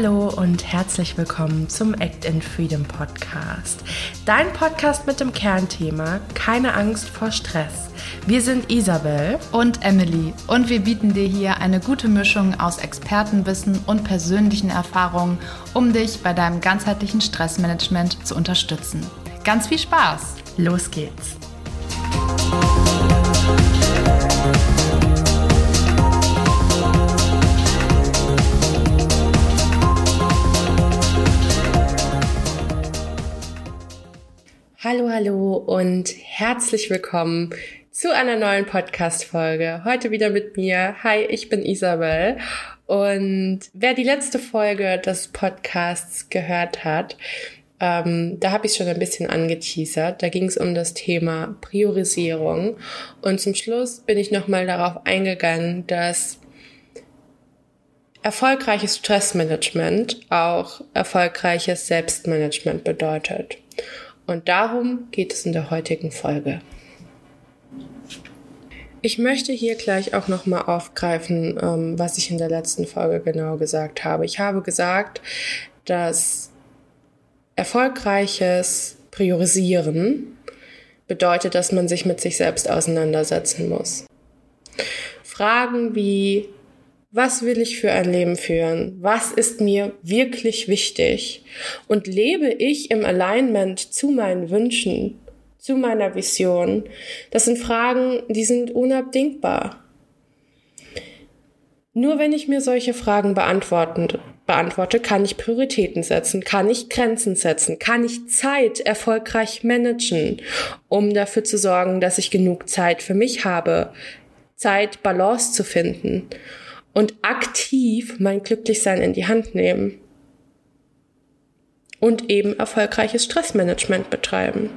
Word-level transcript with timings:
Hallo 0.00 0.28
und 0.28 0.64
herzlich 0.64 1.18
willkommen 1.18 1.68
zum 1.68 1.92
Act 1.94 2.24
in 2.24 2.40
Freedom 2.40 2.84
Podcast. 2.84 3.82
Dein 4.26 4.52
Podcast 4.52 5.08
mit 5.08 5.18
dem 5.18 5.32
Kernthema 5.32 6.20
Keine 6.34 6.74
Angst 6.74 7.08
vor 7.08 7.32
Stress. 7.32 7.88
Wir 8.24 8.40
sind 8.40 8.70
Isabel 8.70 9.40
und 9.50 9.84
Emily 9.84 10.34
und 10.46 10.68
wir 10.68 10.78
bieten 10.78 11.14
dir 11.14 11.26
hier 11.26 11.56
eine 11.56 11.80
gute 11.80 12.06
Mischung 12.06 12.60
aus 12.60 12.78
Expertenwissen 12.78 13.76
und 13.88 14.04
persönlichen 14.04 14.70
Erfahrungen, 14.70 15.36
um 15.74 15.92
dich 15.92 16.22
bei 16.22 16.32
deinem 16.32 16.60
ganzheitlichen 16.60 17.20
Stressmanagement 17.20 18.24
zu 18.24 18.36
unterstützen. 18.36 19.04
Ganz 19.42 19.66
viel 19.66 19.80
Spaß! 19.80 20.36
Los 20.58 20.92
geht's! 20.92 21.47
Hallo, 34.80 35.10
hallo 35.10 35.56
und 35.56 36.14
herzlich 36.22 36.88
willkommen 36.88 37.52
zu 37.90 38.14
einer 38.14 38.36
neuen 38.36 38.64
Podcast-Folge. 38.64 39.82
Heute 39.84 40.12
wieder 40.12 40.30
mit 40.30 40.56
mir. 40.56 41.02
Hi, 41.02 41.24
ich 41.24 41.48
bin 41.48 41.66
Isabel. 41.66 42.36
Und 42.86 43.58
wer 43.72 43.94
die 43.94 44.04
letzte 44.04 44.38
Folge 44.38 44.98
des 45.04 45.26
Podcasts 45.26 46.28
gehört 46.30 46.84
hat, 46.84 47.16
ähm, 47.80 48.38
da 48.38 48.52
habe 48.52 48.66
ich 48.66 48.74
schon 48.74 48.86
ein 48.86 49.00
bisschen 49.00 49.28
angeteasert. 49.28 50.22
Da 50.22 50.28
ging 50.28 50.44
es 50.44 50.56
um 50.56 50.76
das 50.76 50.94
Thema 50.94 51.56
Priorisierung. 51.60 52.76
Und 53.20 53.40
zum 53.40 53.56
Schluss 53.56 53.98
bin 53.98 54.16
ich 54.16 54.30
nochmal 54.30 54.64
darauf 54.68 55.04
eingegangen, 55.04 55.88
dass 55.88 56.38
erfolgreiches 58.22 58.98
Stressmanagement 58.98 60.20
auch 60.28 60.82
erfolgreiches 60.94 61.88
Selbstmanagement 61.88 62.84
bedeutet. 62.84 63.58
Und 64.28 64.46
darum 64.46 65.08
geht 65.10 65.32
es 65.32 65.46
in 65.46 65.54
der 65.54 65.70
heutigen 65.70 66.12
Folge. 66.12 66.60
Ich 69.00 69.16
möchte 69.16 69.52
hier 69.52 69.74
gleich 69.74 70.12
auch 70.12 70.28
nochmal 70.28 70.64
aufgreifen, 70.66 71.58
ähm, 71.62 71.98
was 71.98 72.18
ich 72.18 72.30
in 72.30 72.36
der 72.36 72.50
letzten 72.50 72.86
Folge 72.86 73.20
genau 73.20 73.56
gesagt 73.56 74.04
habe. 74.04 74.26
Ich 74.26 74.38
habe 74.38 74.60
gesagt, 74.60 75.22
dass 75.86 76.50
erfolgreiches 77.56 78.98
Priorisieren 79.10 80.36
bedeutet, 81.06 81.54
dass 81.54 81.72
man 81.72 81.88
sich 81.88 82.04
mit 82.04 82.20
sich 82.20 82.36
selbst 82.36 82.68
auseinandersetzen 82.68 83.70
muss. 83.70 84.04
Fragen 85.22 85.94
wie, 85.94 86.50
was 87.10 87.42
will 87.42 87.58
ich 87.58 87.80
für 87.80 87.90
ein 87.90 88.10
Leben 88.10 88.36
führen? 88.36 88.98
Was 89.00 89.32
ist 89.32 89.60
mir 89.60 89.92
wirklich 90.02 90.68
wichtig? 90.68 91.42
Und 91.86 92.06
lebe 92.06 92.48
ich 92.48 92.90
im 92.90 93.04
Alignment 93.04 93.80
zu 93.80 94.10
meinen 94.10 94.50
Wünschen, 94.50 95.18
zu 95.56 95.76
meiner 95.76 96.14
Vision? 96.14 96.84
Das 97.30 97.46
sind 97.46 97.58
Fragen, 97.58 98.22
die 98.28 98.44
sind 98.44 98.72
unabdingbar. 98.72 99.82
Nur 101.94 102.18
wenn 102.18 102.32
ich 102.32 102.46
mir 102.46 102.60
solche 102.60 102.92
Fragen 102.92 103.34
beantworten, 103.34 104.08
beantworte, 104.46 105.00
kann 105.00 105.24
ich 105.24 105.38
Prioritäten 105.38 106.02
setzen, 106.02 106.44
kann 106.44 106.68
ich 106.68 106.90
Grenzen 106.90 107.36
setzen, 107.36 107.78
kann 107.78 108.04
ich 108.04 108.28
Zeit 108.28 108.80
erfolgreich 108.80 109.64
managen, 109.64 110.42
um 110.88 111.12
dafür 111.14 111.42
zu 111.42 111.56
sorgen, 111.56 112.00
dass 112.00 112.18
ich 112.18 112.30
genug 112.30 112.68
Zeit 112.68 113.02
für 113.02 113.14
mich 113.14 113.46
habe, 113.46 113.94
Zeit, 114.54 115.02
Balance 115.02 115.52
zu 115.52 115.64
finden 115.64 116.28
und 116.98 117.14
aktiv 117.22 118.16
mein 118.18 118.42
Glücklichsein 118.42 119.00
in 119.00 119.12
die 119.12 119.28
Hand 119.28 119.54
nehmen. 119.54 120.00
Und 122.00 122.28
eben 122.28 122.58
erfolgreiches 122.58 123.22
Stressmanagement 123.22 124.10
betreiben. 124.10 124.70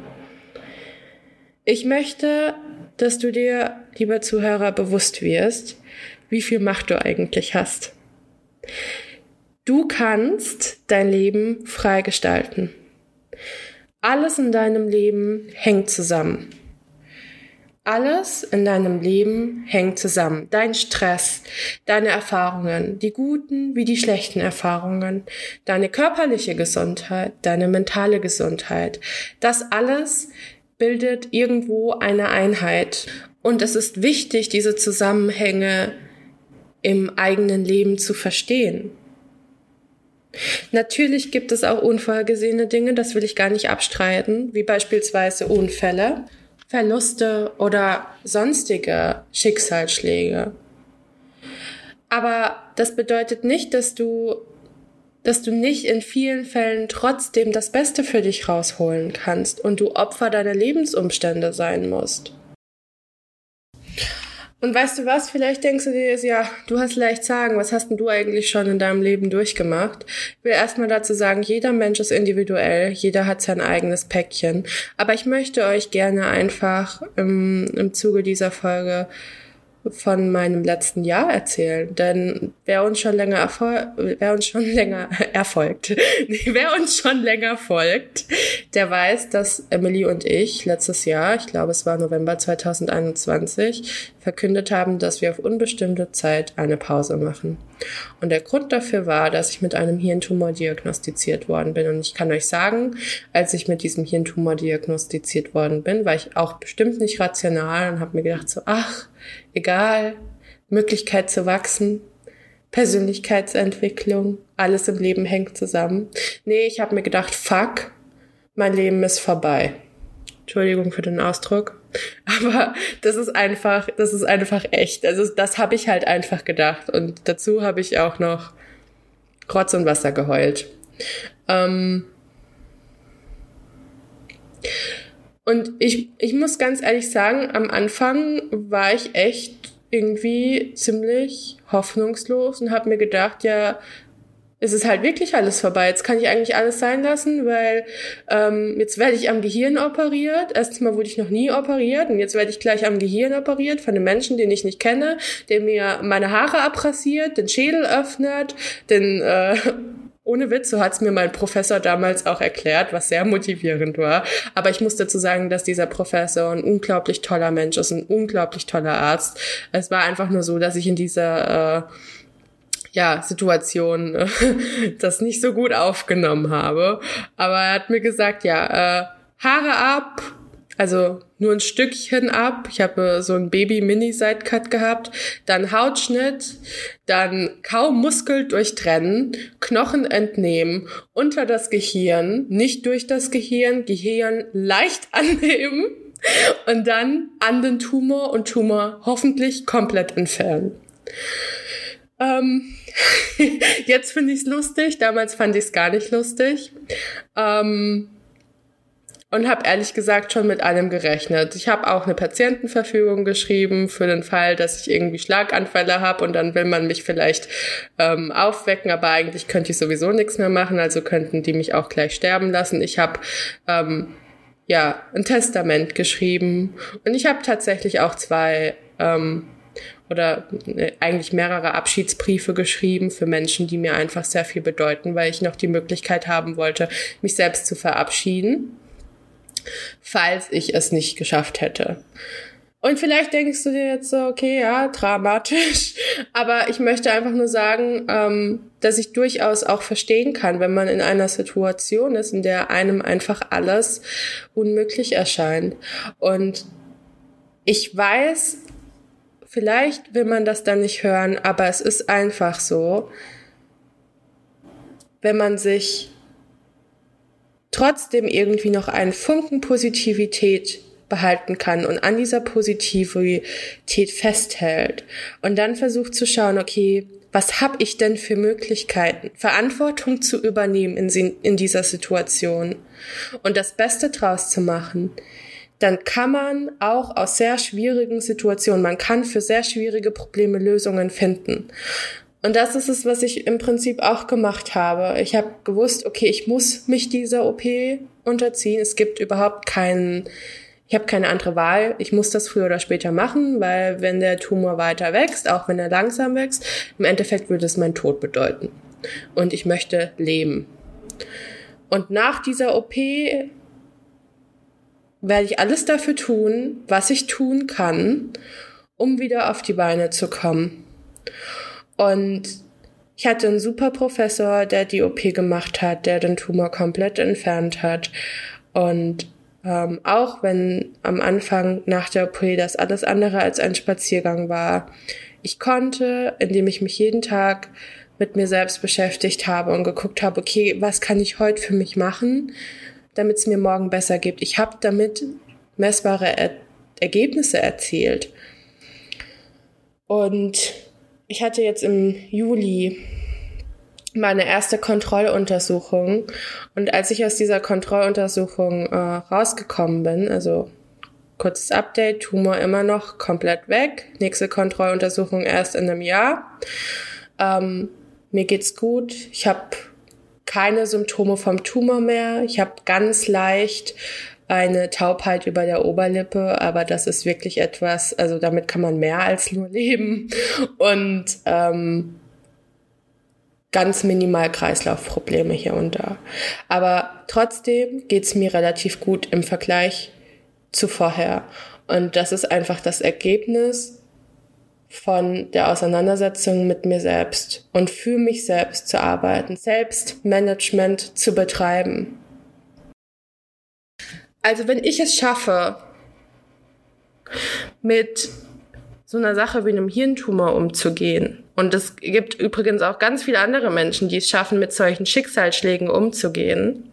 Ich 1.66 1.84
möchte, 1.84 2.54
dass 2.98 3.18
du 3.18 3.32
dir, 3.32 3.76
lieber 3.98 4.22
Zuhörer, 4.22 4.72
bewusst 4.72 5.24
wirst, 5.24 5.82
wie 6.30 6.44
viel 6.44 6.60
Macht 6.60 6.92
du 6.92 7.04
eigentlich 7.04 7.56
hast. 7.56 7.94
Du 9.66 9.88
kannst 9.88 10.82
dein 10.92 11.10
Leben 11.10 11.66
frei 11.66 12.04
gestalten. 12.04 12.70
Alles 14.02 14.38
in 14.38 14.52
deinem 14.52 14.88
Leben 14.88 15.48
hängt 15.56 15.90
zusammen. 15.90 16.50
Alles 17.84 18.44
in 18.44 18.64
deinem 18.64 19.02
Leben 19.02 19.64
hängt 19.66 19.98
zusammen. 19.98 20.48
Dein 20.52 20.76
Stress, 20.76 21.42
deine 21.86 22.10
Erfahrungen, 22.10 23.00
die 23.00 23.12
guten 23.12 23.76
wie 23.76 23.86
die 23.86 23.98
schlechten 23.98 24.40
Erfahrungen, 24.40 25.24
deine 25.66 25.90
körperliche 25.90 26.54
Gesundheit, 26.54 27.34
deine 27.42 27.68
mentale 27.68 28.20
Gesundheit. 28.20 29.00
Das 29.40 29.72
alles 29.72 30.30
bildet 30.78 31.30
irgendwo 31.32 31.94
eine 31.94 32.30
Einheit. 32.30 33.08
Und 33.42 33.64
es 33.64 33.76
ist 33.76 34.04
wichtig, 34.04 34.50
diese 34.50 34.76
Zusammenhänge 34.76 35.94
im 36.84 37.18
eigenen 37.18 37.66
Leben 37.66 37.98
zu 37.98 38.14
verstehen. 38.14 38.92
Natürlich 40.72 41.32
gibt 41.32 41.52
es 41.52 41.64
auch 41.64 41.82
unvorhergesehene 41.82 42.68
Dinge, 42.68 42.94
das 42.94 43.16
will 43.16 43.24
ich 43.24 43.36
gar 43.36 43.50
nicht 43.50 43.70
abstreiten, 43.70 44.54
wie 44.54 44.64
beispielsweise 44.64 45.48
Unfälle. 45.48 46.26
Verluste 46.72 47.52
oder 47.58 48.08
sonstige 48.24 49.24
Schicksalsschläge. 49.34 50.54
Aber 52.08 52.56
das 52.78 52.96
bedeutet 52.96 53.44
nicht, 53.44 53.74
dass 53.74 53.94
du, 53.94 54.36
dass 55.24 55.42
du 55.42 55.52
nicht 55.52 55.84
in 55.84 56.02
vielen 56.02 56.46
Fällen 56.46 56.88
trotzdem 56.88 57.52
das 57.52 57.74
Beste 57.74 58.06
für 58.06 58.22
dich 58.22 58.48
rausholen 58.48 59.12
kannst 59.12 59.60
und 59.60 59.82
du 59.82 59.96
Opfer 59.96 60.30
deiner 60.30 60.54
Lebensumstände 60.54 61.52
sein 61.52 61.90
musst. 61.90 62.34
Und 64.62 64.76
weißt 64.76 65.00
du 65.00 65.06
was? 65.08 65.32
Vielleicht 65.32 65.64
denkst 65.64 65.86
du 65.86 65.92
dir 65.92 66.10
jetzt, 66.10 66.24
ja, 66.24 66.48
du 66.68 66.80
hast 66.80 66.96
leicht 66.96 67.24
sagen, 67.24 67.58
was 67.58 67.72
hast 67.72 67.90
denn 67.90 67.98
du 67.98 68.10
eigentlich 68.10 68.50
schon 68.52 68.68
in 68.68 68.78
deinem 68.78 69.02
Leben 69.02 69.32
durchgemacht? 69.32 70.06
Ich 70.08 70.44
will 70.44 70.52
erstmal 70.52 70.88
dazu 70.88 71.16
sagen, 71.16 71.42
jeder 71.42 71.74
Mensch 71.74 72.00
ist 72.00 72.12
individuell, 72.12 72.92
jeder 72.92 73.26
hat 73.26 73.42
sein 73.42 73.60
eigenes 73.60 74.06
Päckchen. 74.06 74.66
Aber 74.98 75.16
ich 75.16 75.26
möchte 75.26 75.66
euch 75.66 75.90
gerne 75.90 76.28
einfach 76.28 77.02
im, 77.16 77.72
im 77.76 77.96
Zuge 77.96 78.22
dieser 78.22 78.52
Folge 78.52 79.08
von 79.90 80.32
meinem 80.32 80.64
letzten 80.64 81.04
Jahr 81.04 81.32
erzählen, 81.32 81.94
denn 81.96 82.54
wer 82.66 82.84
uns 82.84 83.00
schon 83.00 83.16
länger 83.16 83.38
erfol 83.38 83.88
wer 83.98 84.34
uns 84.34 84.46
schon 84.48 84.66
länger 84.74 85.10
erfolgt, 85.34 85.90
wer 86.46 86.74
uns 86.80 86.98
schon 86.98 87.24
länger 87.24 87.58
folgt, 87.58 88.26
der 88.74 88.90
weiß, 88.90 89.30
dass 89.30 89.66
Emily 89.70 90.06
und 90.06 90.26
ich 90.26 90.66
letztes 90.66 91.06
Jahr, 91.06 91.36
ich 91.36 91.48
glaube 91.48 91.72
es 91.72 91.86
war 91.86 91.98
November 91.98 92.38
2021, 92.38 94.14
verkündet 94.20 94.72
haben, 94.72 95.00
dass 95.00 95.22
wir 95.22 95.32
auf 95.32 95.40
unbestimmte 95.40 96.12
Zeit 96.12 96.54
eine 96.56 96.78
Pause 96.78 97.18
machen. 97.18 97.58
Und 98.22 98.30
der 98.30 98.42
Grund 98.42 98.72
dafür 98.72 99.08
war, 99.08 99.32
dass 99.32 99.50
ich 99.50 99.64
mit 99.64 99.74
einem 99.74 99.98
Hirntumor 99.98 100.52
diagnostiziert 100.52 101.50
worden 101.50 101.74
bin. 101.74 101.88
Und 101.88 102.02
ich 102.02 102.14
kann 102.14 102.32
euch 102.32 102.46
sagen, 102.46 102.96
als 103.34 103.56
ich 103.56 103.68
mit 103.68 103.82
diesem 103.82 104.06
Hirntumor 104.06 104.56
diagnostiziert 104.56 105.56
worden 105.56 105.82
bin, 105.82 106.06
war 106.06 106.14
ich 106.14 106.38
auch 106.38 106.54
bestimmt 106.54 107.00
nicht 107.00 107.20
rational 107.20 107.92
und 107.92 108.00
habe 108.00 108.16
mir 108.16 108.24
gedacht 108.24 108.50
so, 108.50 108.62
ach, 108.66 109.08
egal, 109.54 110.16
Möglichkeit 110.70 111.30
zu 111.30 111.46
wachsen, 111.46 112.02
Persönlichkeitsentwicklung, 112.72 114.38
alles 114.56 114.88
im 114.88 114.98
Leben 114.98 115.26
hängt 115.26 115.58
zusammen. 115.58 116.10
Nee, 116.46 116.68
ich 116.68 116.80
habe 116.80 116.96
mir 116.96 117.02
gedacht, 117.02 117.36
fuck, 117.36 117.92
mein 118.56 118.74
Leben 118.74 119.04
ist 119.04 119.20
vorbei. 119.20 119.74
Entschuldigung 120.42 120.92
für 120.92 121.02
den 121.02 121.20
Ausdruck. 121.20 121.82
Aber 122.44 122.74
das 123.02 123.16
ist 123.16 123.36
einfach, 123.36 123.90
das 123.98 124.14
ist 124.14 124.24
einfach 124.24 124.66
echt. 124.72 125.06
Also 125.06 125.26
das 125.34 125.58
habe 125.58 125.76
ich 125.76 125.90
halt 125.90 126.08
einfach 126.08 126.46
gedacht. 126.46 126.90
Und 126.90 127.22
dazu 127.26 127.62
habe 127.62 127.82
ich 127.82 128.00
auch 128.00 128.20
noch 128.20 128.54
Rotz 129.54 129.74
und 129.74 129.86
Wasser 129.86 130.12
geheult. 130.14 130.68
Ähm 131.48 132.06
und 135.52 135.74
ich, 135.80 136.10
ich 136.18 136.34
muss 136.34 136.58
ganz 136.58 136.82
ehrlich 136.82 137.12
sagen, 137.12 137.50
am 137.54 137.70
Anfang 137.70 138.42
war 138.52 138.94
ich 138.94 139.14
echt 139.14 139.74
irgendwie 139.90 140.72
ziemlich 140.76 141.58
hoffnungslos 141.72 142.62
und 142.62 142.72
habe 142.72 142.88
mir 142.88 142.98
gedacht, 142.98 143.44
ja, 143.44 143.78
es 144.62 144.72
ist 144.72 144.88
halt 144.88 145.02
wirklich 145.04 145.36
alles 145.36 145.60
vorbei. 145.60 145.90
Jetzt 145.90 146.04
kann 146.04 146.20
ich 146.20 146.30
eigentlich 146.30 146.56
alles 146.56 146.80
sein 146.80 147.04
lassen, 147.04 147.46
weil 147.46 147.84
ähm, 148.30 148.76
jetzt 148.80 148.98
werde 148.98 149.16
ich 149.16 149.30
am 149.30 149.42
Gehirn 149.42 149.78
operiert. 149.78 150.52
Erstens 150.54 150.80
mal 150.80 150.96
wurde 150.96 151.08
ich 151.08 151.18
noch 151.18 151.30
nie 151.30 151.52
operiert 151.52 152.10
und 152.10 152.20
jetzt 152.20 152.36
werde 152.36 152.52
ich 152.52 152.60
gleich 152.60 152.86
am 152.86 153.00
Gehirn 153.00 153.34
operiert 153.34 153.82
von 153.82 153.96
einem 153.96 154.04
Menschen, 154.06 154.38
den 154.38 154.52
ich 154.52 154.64
nicht 154.64 154.80
kenne, 154.80 155.18
der 155.50 155.60
mir 155.60 156.00
meine 156.04 156.32
Haare 156.32 156.62
abrasiert, 156.62 157.38
den 157.38 157.50
Schädel 157.50 157.86
öffnet, 157.86 158.56
den 158.90 159.22
äh, 159.22 159.56
ohne 160.32 160.50
Witz, 160.50 160.70
so 160.70 160.80
hat's 160.80 161.02
mir 161.02 161.12
mein 161.12 161.34
Professor 161.34 161.82
damals 161.82 162.26
auch 162.26 162.40
erklärt, 162.40 162.94
was 162.94 163.10
sehr 163.10 163.26
motivierend 163.26 163.98
war. 163.98 164.24
Aber 164.56 164.70
ich 164.70 164.80
muss 164.80 164.96
dazu 164.96 165.20
sagen, 165.20 165.50
dass 165.50 165.64
dieser 165.66 165.88
Professor 165.88 166.54
ein 166.54 166.64
unglaublich 166.64 167.22
toller 167.22 167.52
Mensch 167.52 167.76
ist, 167.76 167.92
ein 167.92 168.04
unglaublich 168.04 168.66
toller 168.66 168.98
Arzt. 168.98 169.38
Es 169.74 169.92
war 169.92 170.04
einfach 170.04 170.30
nur 170.30 170.42
so, 170.42 170.58
dass 170.58 170.78
ich 170.78 170.88
in 170.88 170.96
dieser 170.96 171.80
äh, 171.80 171.82
ja, 172.94 173.22
Situation 173.22 174.16
äh, 174.16 174.28
das 175.00 175.20
nicht 175.20 175.42
so 175.42 175.52
gut 175.54 175.74
aufgenommen 175.74 176.50
habe. 176.50 177.02
Aber 177.36 177.60
er 177.60 177.74
hat 177.74 177.90
mir 177.90 178.00
gesagt, 178.00 178.46
ja, 178.46 179.02
äh, 179.02 179.06
Haare 179.40 179.76
ab, 179.76 180.22
also 180.82 181.20
nur 181.38 181.52
ein 181.52 181.60
Stückchen 181.60 182.32
ab. 182.32 182.68
Ich 182.72 182.82
habe 182.82 183.22
so 183.22 183.36
ein 183.36 183.52
Baby-Mini-Sidecut 183.52 184.72
gehabt. 184.72 185.12
Dann 185.46 185.72
Hautschnitt, 185.72 186.56
dann 187.06 187.52
kaum 187.62 188.02
Muskel 188.02 188.48
durchtrennen, 188.48 189.38
Knochen 189.60 190.10
entnehmen, 190.10 190.88
unter 191.14 191.46
das 191.46 191.70
Gehirn, 191.70 192.48
nicht 192.50 192.88
durch 192.88 193.06
das 193.06 193.30
Gehirn, 193.30 193.86
Gehirn 193.86 194.46
leicht 194.54 195.10
annehmen 195.12 195.86
und 196.66 196.88
dann 196.88 197.30
an 197.40 197.62
den 197.62 197.78
Tumor 197.78 198.34
und 198.34 198.48
Tumor 198.48 199.02
hoffentlich 199.06 199.68
komplett 199.68 200.18
entfernen. 200.18 200.72
Ähm, 202.20 202.74
jetzt 203.86 204.14
finde 204.14 204.34
ich 204.34 204.40
es 204.40 204.46
lustig, 204.48 204.98
damals 204.98 205.36
fand 205.36 205.56
ich 205.56 205.66
es 205.66 205.72
gar 205.74 205.92
nicht 205.92 206.10
lustig. 206.10 206.74
Ähm, 207.36 208.10
und 209.32 209.48
habe 209.48 209.66
ehrlich 209.66 209.94
gesagt 209.94 210.34
schon 210.34 210.46
mit 210.46 210.62
allem 210.62 210.90
gerechnet. 210.90 211.56
Ich 211.56 211.70
habe 211.70 211.88
auch 211.88 212.04
eine 212.04 212.14
Patientenverfügung 212.14 213.24
geschrieben 213.24 213.88
für 213.88 214.06
den 214.06 214.24
Fall, 214.24 214.58
dass 214.58 214.82
ich 214.82 214.92
irgendwie 214.92 215.20
Schlaganfälle 215.20 216.02
habe 216.02 216.24
und 216.26 216.34
dann 216.34 216.54
will 216.54 216.66
man 216.66 216.86
mich 216.86 217.04
vielleicht 217.04 217.48
ähm, 217.98 218.34
aufwecken, 218.34 218.92
aber 218.92 219.10
eigentlich 219.10 219.48
könnte 219.48 219.72
ich 219.72 219.78
sowieso 219.78 220.12
nichts 220.12 220.38
mehr 220.38 220.50
machen, 220.50 220.80
also 220.80 221.02
könnten 221.02 221.44
die 221.44 221.54
mich 221.54 221.74
auch 221.74 221.88
gleich 221.88 222.14
sterben 222.14 222.52
lassen. 222.52 222.82
Ich 222.82 223.00
habe 223.00 223.22
ähm, 223.68 224.08
ja 224.68 225.02
ein 225.16 225.24
Testament 225.24 225.96
geschrieben 225.96 226.76
und 227.06 227.16
ich 227.16 227.26
habe 227.26 227.40
tatsächlich 227.42 228.02
auch 228.02 228.16
zwei 228.16 228.76
ähm, 229.00 229.48
oder 230.10 230.50
äh, 230.66 230.92
eigentlich 231.00 231.32
mehrere 231.32 231.74
Abschiedsbriefe 231.74 232.54
geschrieben 232.54 233.12
für 233.12 233.26
Menschen, 233.26 233.68
die 233.68 233.78
mir 233.78 233.94
einfach 233.94 234.26
sehr 234.26 234.44
viel 234.44 234.62
bedeuten, 234.62 235.16
weil 235.16 235.30
ich 235.30 235.42
noch 235.42 235.56
die 235.56 235.70
Möglichkeit 235.70 236.28
haben 236.28 236.58
wollte, 236.58 236.90
mich 237.22 237.38
selbst 237.38 237.66
zu 237.66 237.76
verabschieden 237.76 238.78
falls 240.02 240.48
ich 240.52 240.74
es 240.74 240.92
nicht 240.92 241.18
geschafft 241.18 241.62
hätte. 241.62 242.04
Und 242.84 242.98
vielleicht 242.98 243.32
denkst 243.32 243.64
du 243.64 243.70
dir 243.70 243.86
jetzt 243.86 244.10
so, 244.10 244.26
okay, 244.26 244.60
ja, 244.60 244.88
dramatisch. 244.88 245.94
Aber 246.34 246.68
ich 246.68 246.80
möchte 246.80 247.12
einfach 247.12 247.32
nur 247.32 247.48
sagen, 247.48 248.08
ähm, 248.10 248.72
dass 248.80 248.98
ich 248.98 249.14
durchaus 249.14 249.64
auch 249.64 249.84
verstehen 249.84 250.34
kann, 250.34 250.60
wenn 250.60 250.74
man 250.74 250.88
in 250.88 251.00
einer 251.00 251.28
Situation 251.28 252.16
ist, 252.16 252.34
in 252.34 252.42
der 252.42 252.72
einem 252.72 253.04
einfach 253.04 253.42
alles 253.52 254.02
unmöglich 254.56 255.14
erscheint. 255.14 255.76
Und 256.18 256.66
ich 257.66 257.96
weiß, 257.96 258.58
vielleicht 259.48 260.16
will 260.16 260.26
man 260.26 260.44
das 260.44 260.64
dann 260.64 260.82
nicht 260.82 261.04
hören, 261.04 261.38
aber 261.38 261.68
es 261.68 261.82
ist 261.82 262.10
einfach 262.10 262.60
so, 262.60 263.12
wenn 265.22 265.38
man 265.38 265.60
sich 265.60 266.12
trotzdem 267.72 268.26
irgendwie 268.26 268.70
noch 268.70 268.88
einen 268.88 269.14
Funken 269.14 269.62
Positivität 269.62 270.82
behalten 271.10 271.58
kann 271.58 271.86
und 271.86 272.00
an 272.00 272.18
dieser 272.18 272.40
Positivität 272.40 274.12
festhält 274.12 275.04
und 275.42 275.58
dann 275.58 275.76
versucht 275.76 276.16
zu 276.16 276.26
schauen, 276.26 276.58
okay, 276.58 277.06
was 277.34 277.62
habe 277.62 277.78
ich 277.80 277.98
denn 277.98 278.18
für 278.18 278.36
Möglichkeiten, 278.36 279.32
Verantwortung 279.36 280.22
zu 280.22 280.42
übernehmen 280.42 280.98
in, 280.98 281.36
in 281.42 281.58
dieser 281.58 281.84
Situation 281.84 282.76
und 283.44 283.58
das 283.58 283.74
Beste 283.74 284.10
draus 284.10 284.50
zu 284.50 284.62
machen, 284.62 285.12
dann 285.80 286.04
kann 286.04 286.32
man 286.32 286.72
auch 286.80 287.16
aus 287.16 287.38
sehr 287.38 287.58
schwierigen 287.58 288.22
Situationen, 288.22 288.82
man 288.82 288.98
kann 288.98 289.24
für 289.26 289.42
sehr 289.42 289.64
schwierige 289.64 290.12
Probleme 290.12 290.60
Lösungen 290.60 291.10
finden. 291.10 291.70
Und 292.44 292.56
das 292.56 292.76
ist 292.76 292.90
es, 292.90 293.06
was 293.06 293.22
ich 293.22 293.46
im 293.46 293.60
Prinzip 293.60 294.02
auch 294.02 294.26
gemacht 294.26 294.74
habe. 294.74 295.22
Ich 295.22 295.36
habe 295.36 295.50
gewusst, 295.64 296.06
okay, 296.06 296.28
ich 296.28 296.48
muss 296.48 296.88
mich 296.88 297.10
dieser 297.10 297.46
OP 297.46 297.62
unterziehen. 298.24 298.82
Es 298.82 298.96
gibt 298.96 299.20
überhaupt 299.20 299.68
keinen, 299.68 300.24
ich 300.88 300.96
habe 300.96 301.06
keine 301.06 301.30
andere 301.30 301.56
Wahl. 301.56 301.94
Ich 302.00 302.12
muss 302.12 302.32
das 302.32 302.48
früher 302.50 302.66
oder 302.66 302.80
später 302.80 303.12
machen, 303.12 303.60
weil 303.60 304.02
wenn 304.02 304.20
der 304.20 304.40
Tumor 304.40 304.78
weiter 304.78 305.14
wächst, 305.14 305.50
auch 305.50 305.68
wenn 305.68 305.78
er 305.78 305.90
langsam 305.90 306.34
wächst, 306.34 306.66
im 306.98 307.06
Endeffekt 307.06 307.50
würde 307.50 307.66
es 307.66 307.78
meinen 307.78 307.96
Tod 307.96 308.20
bedeuten. 308.20 308.70
Und 309.36 309.54
ich 309.54 309.66
möchte 309.66 310.12
leben. 310.18 310.66
Und 311.90 312.10
nach 312.10 312.42
dieser 312.42 312.76
OP 312.76 312.96
werde 315.22 315.46
ich 315.46 315.60
alles 315.60 315.86
dafür 315.86 316.16
tun, 316.16 316.78
was 316.88 317.12
ich 317.12 317.28
tun 317.28 317.68
kann, 317.68 318.32
um 318.98 319.20
wieder 319.20 319.52
auf 319.52 319.62
die 319.62 319.74
Beine 319.74 320.10
zu 320.10 320.28
kommen. 320.28 320.84
Und 322.02 322.64
ich 323.16 323.28
hatte 323.28 323.48
einen 323.48 323.60
super 323.60 323.92
Professor, 323.92 324.66
der 324.66 324.86
die 324.86 325.04
OP 325.04 325.22
gemacht 325.22 325.84
hat, 325.84 326.08
der 326.08 326.20
den 326.20 326.36
Tumor 326.36 326.72
komplett 326.72 327.20
entfernt 327.20 327.84
hat. 327.84 328.10
Und 328.74 329.28
ähm, 329.64 330.00
auch 330.04 330.42
wenn 330.42 330.94
am 331.04 331.22
Anfang 331.22 331.84
nach 331.86 332.10
der 332.10 332.24
OP 332.24 332.40
das 332.58 332.76
alles 332.76 333.04
andere 333.04 333.40
als 333.40 333.60
ein 333.60 333.76
Spaziergang 333.76 334.50
war, 334.50 334.88
ich 335.44 335.60
konnte, 335.60 336.36
indem 336.40 336.66
ich 336.66 336.82
mich 336.82 336.98
jeden 336.98 337.22
Tag 337.22 337.70
mit 338.18 338.36
mir 338.36 338.48
selbst 338.48 338.82
beschäftigt 338.82 339.46
habe 339.46 339.72
und 339.72 339.84
geguckt 339.84 340.24
habe, 340.24 340.42
okay, 340.42 340.78
was 340.80 341.02
kann 341.02 341.20
ich 341.20 341.38
heute 341.38 341.62
für 341.62 341.76
mich 341.76 341.98
machen, 341.98 342.54
damit 343.14 343.38
es 343.38 343.46
mir 343.46 343.60
morgen 343.60 343.92
besser 343.92 344.18
geht. 344.18 344.42
Ich 344.42 344.58
habe 344.58 344.78
damit 344.82 345.24
messbare 345.78 346.36
er 346.36 346.50
Ergebnisse 347.00 347.60
erzielt. 347.62 348.34
Und 350.08 350.74
ich 351.32 351.42
hatte 351.42 351.62
jetzt 351.62 351.82
im 351.82 352.14
Juli 352.30 352.98
meine 354.14 354.46
erste 354.46 354.78
Kontrolluntersuchung. 354.78 356.28
Und 356.76 356.94
als 356.94 357.10
ich 357.10 357.26
aus 357.26 357.36
dieser 357.36 357.62
Kontrolluntersuchung 357.62 358.88
äh, 358.88 358.96
rausgekommen 358.98 360.04
bin, 360.04 360.28
also 360.28 360.70
kurzes 361.38 361.72
Update, 361.72 362.20
Tumor 362.24 362.58
immer 362.58 362.84
noch 362.84 363.18
komplett 363.18 363.70
weg, 363.70 364.12
nächste 364.20 364.50
Kontrolluntersuchung 364.50 365.44
erst 365.44 365.76
in 365.76 365.90
einem 365.90 366.02
Jahr. 366.02 366.60
Ähm, 367.40 367.88
mir 368.32 368.44
geht's 368.44 368.76
gut, 368.76 369.14
ich 369.32 369.48
habe 369.48 369.70
keine 370.46 370.86
Symptome 370.86 371.38
vom 371.38 371.64
Tumor 371.64 372.02
mehr, 372.02 372.44
ich 372.44 372.60
habe 372.60 372.74
ganz 372.84 373.30
leicht 373.30 373.96
eine 374.52 374.90
Taubheit 374.90 375.48
über 375.48 375.66
der 375.66 375.86
Oberlippe, 375.86 376.60
aber 376.60 376.84
das 376.84 377.08
ist 377.08 377.26
wirklich 377.26 377.60
etwas, 377.60 378.14
also 378.14 378.38
damit 378.38 378.68
kann 378.68 378.82
man 378.82 378.98
mehr 378.98 379.22
als 379.22 379.54
nur 379.54 379.70
leben 379.70 380.30
und 380.78 381.26
ähm, 381.46 382.20
ganz 383.72 384.04
minimal 384.04 384.52
Kreislaufprobleme 384.52 385.54
hier 385.54 385.74
und 385.74 385.96
da. 385.96 386.18
Aber 386.68 387.24
trotzdem 387.28 388.10
geht's 388.10 388.36
mir 388.36 388.54
relativ 388.54 389.00
gut 389.00 389.30
im 389.32 389.44
Vergleich 389.44 390.12
zu 390.74 390.90
vorher. 390.90 391.46
Und 391.88 392.18
das 392.18 392.34
ist 392.34 392.52
einfach 392.52 392.82
das 392.82 393.00
Ergebnis 393.00 394.02
von 394.90 395.50
der 395.52 395.72
Auseinandersetzung 395.72 396.68
mit 396.68 396.86
mir 396.86 397.00
selbst 397.00 397.70
und 397.72 397.90
für 397.90 398.18
mich 398.18 398.46
selbst 398.46 398.90
zu 398.90 399.00
arbeiten, 399.00 399.56
Selbstmanagement 399.56 401.18
zu 401.18 401.34
betreiben. 401.34 402.21
Also 404.42 404.68
wenn 404.68 404.84
ich 404.84 405.00
es 405.00 405.16
schaffe, 405.16 405.78
mit 407.82 408.30
so 409.06 409.18
einer 409.18 409.36
Sache 409.36 409.66
wie 409.66 409.72
einem 409.72 409.88
Hirntumor 409.88 410.56
umzugehen, 410.56 411.44
und 411.56 411.74
es 411.74 411.96
gibt 411.98 412.34
übrigens 412.36 412.82
auch 412.82 412.98
ganz 412.98 413.24
viele 413.24 413.40
andere 413.40 413.70
Menschen, 413.70 414.10
die 414.10 414.18
es 414.18 414.30
schaffen, 414.30 414.58
mit 414.58 414.74
solchen 414.74 415.06
Schicksalsschlägen 415.06 415.90
umzugehen, 415.90 416.90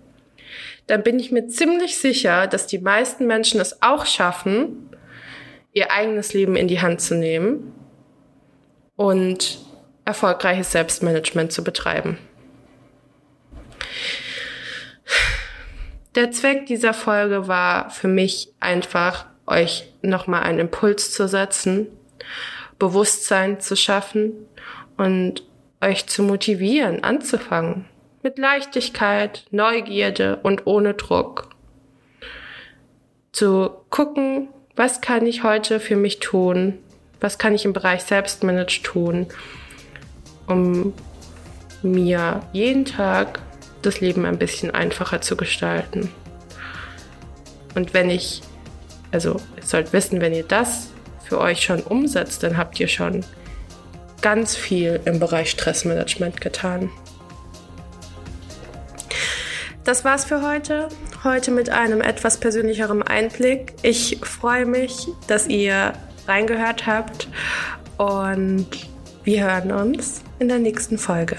dann 0.87 1.03
bin 1.03 1.19
ich 1.19 1.31
mir 1.31 1.49
ziemlich 1.49 1.99
sicher, 1.99 2.47
dass 2.47 2.67
die 2.67 2.79
meisten 2.79 3.27
Menschen 3.27 3.61
es 3.61 3.83
auch 3.83 4.05
schaffen, 4.05 4.91
ihr 5.73 5.93
eigenes 5.93 6.33
Leben 6.33 6.57
in 6.57 6.67
die 6.67 6.81
Hand 6.81 7.01
zu 7.01 7.15
nehmen 7.15 7.73
und 8.97 9.59
erfolgreiches 10.05 10.73
Selbstmanagement 10.73 11.53
zu 11.53 11.63
betreiben. 11.63 12.19
Der 16.19 16.33
Zweck 16.33 16.67
dieser 16.67 16.95
Folge 16.95 17.47
war 17.47 17.91
für 17.91 18.09
mich 18.09 18.53
einfach, 18.59 19.27
euch 19.47 19.85
nochmal 20.03 20.43
einen 20.43 20.59
Impuls 20.59 21.13
zu 21.13 21.29
setzen, 21.29 21.87
Bewusstsein 22.77 23.61
zu 23.61 23.77
schaffen 23.77 24.33
und 24.97 25.45
euch 25.81 26.09
zu 26.09 26.25
motivieren, 26.25 27.05
anzufangen. 27.05 27.85
Mit 28.25 28.37
Leichtigkeit, 28.37 29.45
Neugierde 29.53 30.41
und 30.43 30.67
ohne 30.67 30.95
Druck. 30.95 31.51
Zu 33.31 33.71
gucken, 33.89 34.49
was 34.75 35.01
kann 35.01 35.25
ich 35.25 35.45
heute 35.45 35.79
für 35.79 35.95
mich 35.95 36.19
tun? 36.19 36.81
Was 37.21 37.39
kann 37.39 37.55
ich 37.55 37.65
im 37.65 37.73
Bereich 37.73 38.03
Selbstmanage 38.03 38.83
tun, 38.83 39.29
um 40.49 40.95
mir 41.85 42.41
jeden 42.53 42.87
Tag 42.87 43.39
das 43.83 44.01
Leben 44.01 44.25
ein 44.25 44.39
bisschen 44.39 44.71
einfacher 44.71 45.21
zu 45.21 45.37
gestalten. 45.37 46.11
Und 47.75 47.95
wenn 47.95 48.11
ich, 48.11 48.43
also 49.13 49.41
ihr 49.57 49.63
sollt 49.63 49.93
wissen, 49.93 50.21
wenn 50.21 50.35
ihr 50.35 50.45
das 50.45 50.89
für 51.25 51.39
euch 51.39 51.63
schon 51.63 51.81
umsetzt, 51.81 52.43
dann 52.43 52.57
habt 52.57 52.81
ihr 52.81 52.89
schon 52.89 53.25
ganz 54.21 54.57
viel 54.57 55.01
im 55.05 55.21
Bereich 55.21 55.51
Stressmanagement 55.51 56.41
getan. 56.41 56.91
Das 59.85 60.05
war's 60.05 60.25
für 60.25 60.43
heute. 60.43 60.89
Heute 61.25 61.51
mit 61.51 61.71
einem 61.71 62.01
etwas 62.01 62.39
persönlicheren 62.39 63.03
Einblick. 63.03 63.75
Ich 63.83 64.19
freue 64.23 64.67
mich, 64.67 65.09
dass 65.27 65.47
ihr 65.47 65.95
reingehört 66.27 66.87
habt 66.87 67.29
und 67.97 68.69
wir 69.25 69.45
hören 69.45 69.73
uns 69.73 70.23
in 70.39 70.49
der 70.49 70.59
nächsten 70.59 70.99
Folge. 70.99 71.39